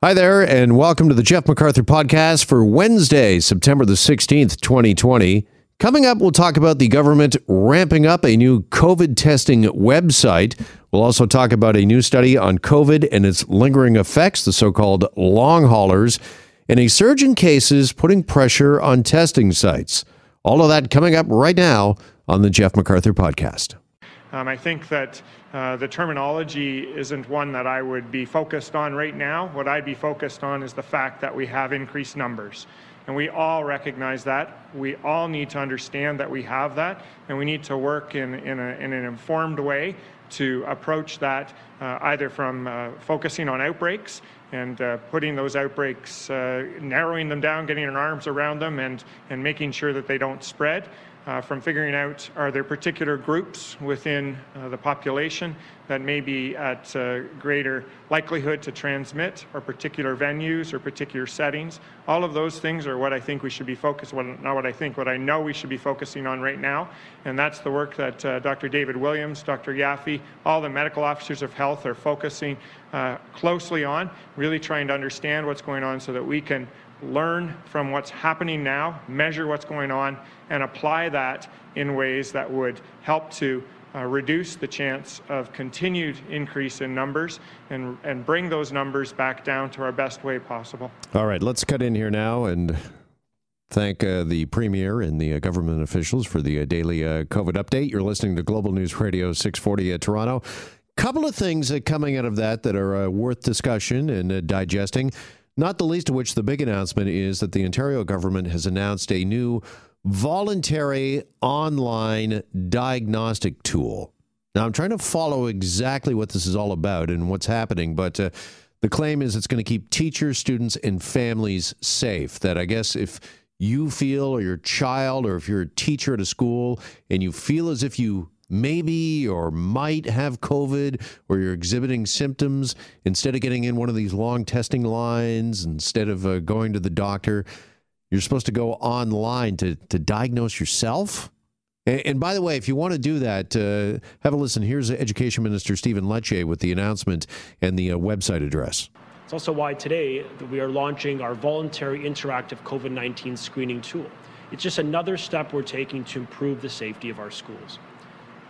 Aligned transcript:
Hi 0.00 0.14
there, 0.14 0.48
and 0.48 0.76
welcome 0.76 1.08
to 1.08 1.14
the 1.16 1.24
Jeff 1.24 1.48
MacArthur 1.48 1.82
podcast 1.82 2.44
for 2.44 2.64
Wednesday, 2.64 3.40
September 3.40 3.84
the 3.84 3.94
16th, 3.94 4.60
2020. 4.60 5.44
Coming 5.80 6.06
up, 6.06 6.18
we'll 6.18 6.30
talk 6.30 6.56
about 6.56 6.78
the 6.78 6.86
government 6.86 7.36
ramping 7.48 8.06
up 8.06 8.24
a 8.24 8.36
new 8.36 8.60
COVID 8.62 9.16
testing 9.16 9.64
website. 9.64 10.56
We'll 10.92 11.02
also 11.02 11.26
talk 11.26 11.50
about 11.50 11.76
a 11.76 11.84
new 11.84 12.00
study 12.00 12.36
on 12.36 12.58
COVID 12.58 13.08
and 13.10 13.26
its 13.26 13.48
lingering 13.48 13.96
effects, 13.96 14.44
the 14.44 14.52
so 14.52 14.70
called 14.70 15.04
long 15.16 15.64
haulers, 15.66 16.20
and 16.68 16.78
a 16.78 16.86
surge 16.86 17.24
in 17.24 17.34
cases 17.34 17.92
putting 17.92 18.22
pressure 18.22 18.80
on 18.80 19.02
testing 19.02 19.50
sites. 19.50 20.04
All 20.44 20.62
of 20.62 20.68
that 20.68 20.90
coming 20.92 21.16
up 21.16 21.26
right 21.28 21.56
now 21.56 21.96
on 22.28 22.42
the 22.42 22.50
Jeff 22.50 22.76
MacArthur 22.76 23.14
podcast. 23.14 23.74
Um, 24.32 24.46
I 24.46 24.56
think 24.56 24.88
that 24.88 25.22
uh, 25.54 25.76
the 25.76 25.88
terminology 25.88 26.80
isn't 26.94 27.28
one 27.28 27.52
that 27.52 27.66
I 27.66 27.80
would 27.80 28.10
be 28.10 28.26
focused 28.26 28.76
on 28.76 28.94
right 28.94 29.16
now. 29.16 29.48
What 29.48 29.66
I'd 29.66 29.86
be 29.86 29.94
focused 29.94 30.44
on 30.44 30.62
is 30.62 30.74
the 30.74 30.82
fact 30.82 31.20
that 31.22 31.34
we 31.34 31.46
have 31.46 31.72
increased 31.72 32.16
numbers. 32.16 32.66
And 33.06 33.16
we 33.16 33.30
all 33.30 33.64
recognize 33.64 34.24
that. 34.24 34.68
We 34.74 34.96
all 34.96 35.28
need 35.28 35.48
to 35.50 35.58
understand 35.58 36.20
that 36.20 36.30
we 36.30 36.42
have 36.42 36.76
that, 36.76 37.06
and 37.30 37.38
we 37.38 37.46
need 37.46 37.64
to 37.64 37.78
work 37.78 38.14
in, 38.14 38.34
in, 38.34 38.58
a, 38.58 38.74
in 38.74 38.92
an 38.92 39.06
informed 39.06 39.58
way 39.58 39.96
to 40.30 40.62
approach 40.68 41.18
that 41.20 41.54
uh, 41.80 41.98
either 42.02 42.28
from 42.28 42.66
uh, 42.66 42.90
focusing 43.00 43.48
on 43.48 43.62
outbreaks 43.62 44.20
and 44.52 44.80
uh, 44.82 44.98
putting 45.10 45.34
those 45.36 45.56
outbreaks, 45.56 46.28
uh, 46.28 46.66
narrowing 46.80 47.30
them 47.30 47.40
down, 47.40 47.64
getting 47.64 47.84
our 47.84 47.96
arms 47.96 48.26
around 48.26 48.58
them, 48.58 48.78
and, 48.78 49.04
and 49.30 49.42
making 49.42 49.72
sure 49.72 49.94
that 49.94 50.06
they 50.06 50.18
don't 50.18 50.44
spread, 50.44 50.86
uh, 51.28 51.42
from 51.42 51.60
figuring 51.60 51.94
out 51.94 52.28
are 52.36 52.50
there 52.50 52.64
particular 52.64 53.18
groups 53.18 53.78
within 53.82 54.36
uh, 54.56 54.70
the 54.70 54.78
population 54.78 55.54
that 55.86 56.00
may 56.00 56.20
be 56.20 56.56
at 56.56 56.94
uh, 56.96 57.20
greater 57.38 57.84
likelihood 58.08 58.62
to 58.62 58.72
transmit, 58.72 59.44
or 59.52 59.60
particular 59.60 60.16
venues 60.16 60.72
or 60.72 60.78
particular 60.78 61.26
settings. 61.26 61.80
All 62.06 62.24
of 62.24 62.32
those 62.32 62.60
things 62.60 62.86
are 62.86 62.96
what 62.96 63.12
I 63.12 63.20
think 63.20 63.42
we 63.42 63.50
should 63.50 63.66
be 63.66 63.74
focused. 63.74 64.14
on. 64.14 64.42
not 64.42 64.54
what 64.54 64.64
I 64.64 64.72
think, 64.72 64.96
what 64.96 65.08
I 65.08 65.18
know 65.18 65.42
we 65.42 65.52
should 65.52 65.68
be 65.68 65.76
focusing 65.76 66.26
on 66.26 66.40
right 66.40 66.58
now, 66.58 66.88
and 67.26 67.38
that's 67.38 67.58
the 67.58 67.70
work 67.70 67.94
that 67.96 68.24
uh, 68.24 68.38
Dr. 68.38 68.68
David 68.70 68.96
Williams, 68.96 69.42
Dr. 69.42 69.74
Yaffe, 69.74 70.20
all 70.46 70.62
the 70.62 70.68
medical 70.70 71.04
officers 71.04 71.42
of 71.42 71.52
health 71.52 71.84
are 71.84 71.94
focusing 71.94 72.56
uh, 72.94 73.16
closely 73.34 73.84
on, 73.84 74.10
really 74.36 74.58
trying 74.58 74.86
to 74.88 74.94
understand 74.94 75.46
what's 75.46 75.62
going 75.62 75.84
on 75.84 76.00
so 76.00 76.10
that 76.10 76.24
we 76.24 76.40
can 76.40 76.66
learn 77.02 77.54
from 77.64 77.90
what's 77.90 78.10
happening 78.10 78.62
now, 78.62 79.00
measure 79.08 79.46
what's 79.46 79.64
going 79.64 79.90
on, 79.90 80.16
and 80.50 80.62
apply 80.62 81.08
that 81.10 81.48
in 81.76 81.94
ways 81.94 82.32
that 82.32 82.50
would 82.50 82.80
help 83.02 83.30
to 83.30 83.62
uh, 83.94 84.04
reduce 84.04 84.56
the 84.56 84.66
chance 84.66 85.20
of 85.28 85.52
continued 85.52 86.18
increase 86.28 86.80
in 86.80 86.94
numbers 86.94 87.40
and, 87.70 87.96
and 88.04 88.24
bring 88.26 88.48
those 88.48 88.72
numbers 88.72 89.12
back 89.12 89.44
down 89.44 89.70
to 89.70 89.82
our 89.82 89.92
best 89.92 90.24
way 90.24 90.38
possible. 90.38 90.90
All 91.14 91.26
right, 91.26 91.42
let's 91.42 91.64
cut 91.64 91.82
in 91.82 91.94
here 91.94 92.10
now 92.10 92.44
and 92.44 92.76
thank 93.70 94.04
uh, 94.04 94.24
the 94.24 94.46
Premier 94.46 95.00
and 95.00 95.20
the 95.20 95.34
uh, 95.34 95.38
government 95.38 95.82
officials 95.82 96.26
for 96.26 96.42
the 96.42 96.60
uh, 96.60 96.64
daily 96.64 97.04
uh, 97.04 97.24
COVID 97.24 97.52
update. 97.52 97.90
You're 97.90 98.02
listening 98.02 98.36
to 98.36 98.42
Global 98.42 98.72
News 98.72 98.98
Radio 99.00 99.32
640 99.32 99.92
at 99.92 100.00
Toronto. 100.00 100.42
Couple 100.96 101.26
of 101.26 101.34
things 101.34 101.72
coming 101.86 102.16
out 102.16 102.24
of 102.24 102.36
that 102.36 102.64
that 102.64 102.74
are 102.74 103.04
uh, 103.04 103.08
worth 103.08 103.42
discussion 103.42 104.10
and 104.10 104.46
digesting. 104.48 105.12
Not 105.58 105.76
the 105.76 105.84
least 105.84 106.08
of 106.08 106.14
which 106.14 106.36
the 106.36 106.44
big 106.44 106.60
announcement 106.60 107.08
is 107.08 107.40
that 107.40 107.50
the 107.50 107.64
Ontario 107.64 108.04
government 108.04 108.46
has 108.46 108.64
announced 108.64 109.10
a 109.10 109.24
new 109.24 109.60
voluntary 110.04 111.24
online 111.42 112.44
diagnostic 112.68 113.60
tool. 113.64 114.14
Now, 114.54 114.64
I'm 114.64 114.72
trying 114.72 114.90
to 114.90 114.98
follow 114.98 115.46
exactly 115.46 116.14
what 116.14 116.28
this 116.28 116.46
is 116.46 116.54
all 116.54 116.70
about 116.70 117.10
and 117.10 117.28
what's 117.28 117.46
happening, 117.46 117.96
but 117.96 118.20
uh, 118.20 118.30
the 118.82 118.88
claim 118.88 119.20
is 119.20 119.34
it's 119.34 119.48
going 119.48 119.58
to 119.58 119.68
keep 119.68 119.90
teachers, 119.90 120.38
students, 120.38 120.76
and 120.76 121.02
families 121.02 121.74
safe. 121.80 122.38
That 122.38 122.56
I 122.56 122.64
guess 122.64 122.94
if 122.94 123.18
you 123.58 123.90
feel, 123.90 124.26
or 124.26 124.40
your 124.40 124.58
child, 124.58 125.26
or 125.26 125.34
if 125.34 125.48
you're 125.48 125.62
a 125.62 125.68
teacher 125.68 126.14
at 126.14 126.20
a 126.20 126.24
school 126.24 126.78
and 127.10 127.20
you 127.20 127.32
feel 127.32 127.68
as 127.68 127.82
if 127.82 127.98
you 127.98 128.30
maybe 128.50 129.28
or 129.28 129.50
might 129.50 130.06
have 130.06 130.40
COVID 130.40 131.02
or 131.28 131.38
you're 131.38 131.52
exhibiting 131.52 132.06
symptoms, 132.06 132.74
instead 133.04 133.34
of 133.34 133.40
getting 133.40 133.64
in 133.64 133.76
one 133.76 133.88
of 133.88 133.94
these 133.94 134.12
long 134.12 134.44
testing 134.44 134.82
lines, 134.82 135.64
instead 135.64 136.08
of 136.08 136.26
uh, 136.26 136.40
going 136.40 136.72
to 136.72 136.80
the 136.80 136.90
doctor, 136.90 137.44
you're 138.10 138.20
supposed 138.20 138.46
to 138.46 138.52
go 138.52 138.74
online 138.74 139.56
to, 139.58 139.74
to 139.74 139.98
diagnose 139.98 140.58
yourself. 140.58 141.30
And, 141.86 142.00
and 142.06 142.20
by 142.20 142.34
the 142.34 142.42
way, 142.42 142.56
if 142.56 142.68
you 142.68 142.76
want 142.76 142.92
to 142.92 142.98
do 142.98 143.18
that, 143.18 143.54
uh, 143.54 144.04
have 144.20 144.32
a 144.32 144.36
listen. 144.36 144.62
Here's 144.62 144.90
Education 144.90 145.44
Minister 145.44 145.76
Stephen 145.76 146.04
Lecce 146.04 146.44
with 146.44 146.60
the 146.60 146.72
announcement 146.72 147.26
and 147.60 147.78
the 147.78 147.92
uh, 147.92 147.98
website 147.98 148.44
address. 148.44 148.88
It's 149.24 149.34
also 149.34 149.52
why 149.52 149.74
today 149.74 150.24
we 150.50 150.58
are 150.58 150.68
launching 150.68 151.20
our 151.20 151.34
voluntary 151.34 152.00
interactive 152.00 152.58
COVID 152.64 152.92
19 152.92 153.36
screening 153.36 153.82
tool. 153.82 154.06
It's 154.50 154.62
just 154.62 154.78
another 154.78 155.18
step 155.18 155.52
we're 155.52 155.60
taking 155.60 156.02
to 156.04 156.20
improve 156.20 156.62
the 156.62 156.70
safety 156.70 157.10
of 157.10 157.18
our 157.20 157.30
schools 157.30 157.78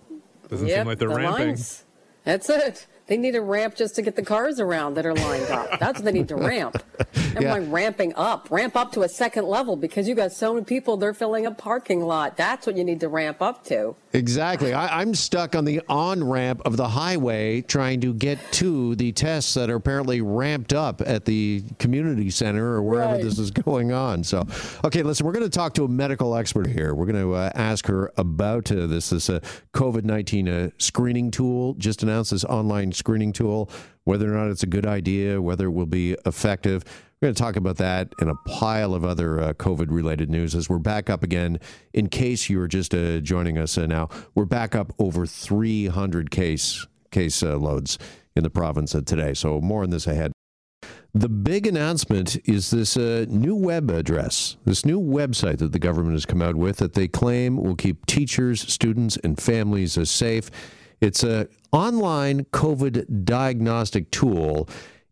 Doesn't 0.48 0.68
Yep, 0.68 0.78
seem 0.78 0.88
like 0.88 0.98
they're 0.98 1.10
the 1.10 1.16
ramping. 1.16 1.48
lines. 1.48 1.84
That's 2.24 2.50
it. 2.50 2.88
They 3.10 3.18
need 3.18 3.36
a 3.36 3.42
ramp 3.42 3.76
just 3.76 3.96
to 3.96 4.04
get 4.04 4.16
the 4.16 4.22
cars 4.22 4.60
around 4.60 4.94
that 4.94 5.06
are 5.06 5.16
lined 5.16 5.50
up. 5.50 5.80
That's 5.80 5.98
what 5.98 6.06
they 6.06 6.12
need 6.12 6.28
to 6.30 6.36
ramp. 6.36 6.82
Yeah. 7.40 7.54
like 7.54 7.64
ramping 7.68 8.14
up, 8.16 8.50
ramp 8.50 8.76
up 8.76 8.92
to 8.94 9.04
a 9.04 9.08
second 9.08 9.46
level 9.46 9.76
because 9.76 10.10
you 10.10 10.16
got 10.16 10.32
so 10.32 10.54
many 10.54 10.66
people, 10.66 10.98
they're 10.98 11.14
filling 11.14 11.46
a 11.46 11.52
parking 11.52 12.02
lot. 12.02 12.36
That's 12.36 12.66
what 12.68 12.76
you 12.76 12.84
need 12.84 13.00
to 13.02 13.08
ramp 13.08 13.42
up 13.42 13.64
to. 13.66 13.96
Exactly. 14.14 14.74
I, 14.74 15.02
am 15.02 15.14
stuck 15.14 15.56
on 15.56 15.64
the 15.64 15.82
on 15.88 16.24
ramp 16.24 16.62
of 16.66 16.76
the 16.76 16.88
highway 16.88 17.62
trying 17.62 18.02
to 18.02 18.14
get 18.14 18.40
to 18.54 18.96
the 18.96 19.12
tests 19.12 19.54
that 19.54 19.70
are 19.70 19.76
apparently 19.76 20.22
ramped 20.22 20.74
up 20.74 21.02
at 21.06 21.26
the 21.26 21.64
community 21.78 22.30
center 22.32 22.74
or 22.74 22.82
wherever 22.82 23.14
right. 23.14 23.24
this 23.24 23.38
is 23.38 23.52
going 23.52 23.92
on. 23.92 24.24
So, 24.24 24.46
okay, 24.84 25.04
listen, 25.04 25.26
we're 25.26 25.34
going 25.34 25.46
to 25.46 25.50
talk 25.50 25.76
to 25.76 25.86
a 25.86 25.88
medical 25.88 26.36
expert 26.36 26.68
here. 26.68 26.96
We're 26.96 27.06
going 27.06 27.24
to 27.24 27.36
uh, 27.36 27.52
ask 27.54 27.86
her 27.86 28.12
about 28.18 28.72
uh, 28.72 28.88
this 28.88 29.12
this 29.12 29.30
uh, 29.30 29.40
COVID 29.74 30.04
19 30.04 30.50
uh, 30.50 30.70
screening 30.80 31.30
tool, 31.30 31.76
just 31.76 32.02
announced 32.02 32.32
this 32.32 32.44
online 32.44 32.92
screening 33.00 33.34
tool, 33.34 33.72
whether 34.04 34.32
or 34.32 34.38
not 34.38 34.52
it's 34.52 34.64
a 34.64 34.68
good 34.68 34.86
idea, 34.86 35.42
whether 35.42 35.66
it 35.66 35.72
will 35.72 35.86
be 35.86 36.16
effective. 36.26 36.84
We're 37.22 37.28
going 37.28 37.36
to 37.36 37.42
talk 37.42 37.56
about 37.56 37.78
that 37.78 38.14
and 38.20 38.30
a 38.30 38.36
pile 38.46 38.94
of 38.94 39.04
other 39.04 39.42
uh, 39.42 39.54
COVID 39.54 39.88
related 39.90 40.30
news 40.30 40.56
as 40.56 40.70
we're 40.70 40.78
back 40.78 41.10
up 41.10 41.24
again. 41.24 41.60
In 41.94 42.08
case 42.08 42.50
you 42.50 42.62
are 42.62 42.68
just 42.68 42.94
uh, 42.94 43.20
joining 43.20 43.58
us 43.58 43.78
uh, 43.78 43.88
now, 43.88 44.10
we're 44.36 44.46
back 44.46 44.76
up 44.76 44.94
over 45.00 45.26
300 45.26 46.32
case 46.32 46.86
case 47.12 47.42
uh, 47.44 47.58
loads 47.58 47.98
in 48.36 48.44
the 48.44 48.50
province 48.50 48.92
today. 48.92 49.34
So 49.34 49.60
more 49.60 49.84
on 49.84 49.90
this 49.90 50.08
ahead. 50.08 50.32
The 51.14 51.28
big 51.28 51.66
announcement 51.66 52.38
is 52.48 52.70
this 52.70 52.96
uh, 52.96 53.26
new 53.28 53.56
web 53.56 53.90
address, 53.90 54.58
this 54.66 54.86
new 54.86 55.02
website 55.02 55.58
that 55.58 55.72
the 55.72 55.80
government 55.80 56.14
has 56.14 56.26
come 56.26 56.42
out 56.42 56.56
with 56.56 56.78
that 56.78 56.94
they 56.94 57.08
claim 57.08 57.58
will 57.58 57.76
keep 57.76 58.06
teachers, 58.06 58.62
students, 58.72 59.18
and 59.24 59.42
families 59.42 59.98
uh, 59.98 60.06
safe. 60.06 60.52
It's 61.02 61.24
an 61.24 61.48
online 61.72 62.46
COVID 62.46 63.26
diagnostic 63.26 64.12
tool 64.12 64.70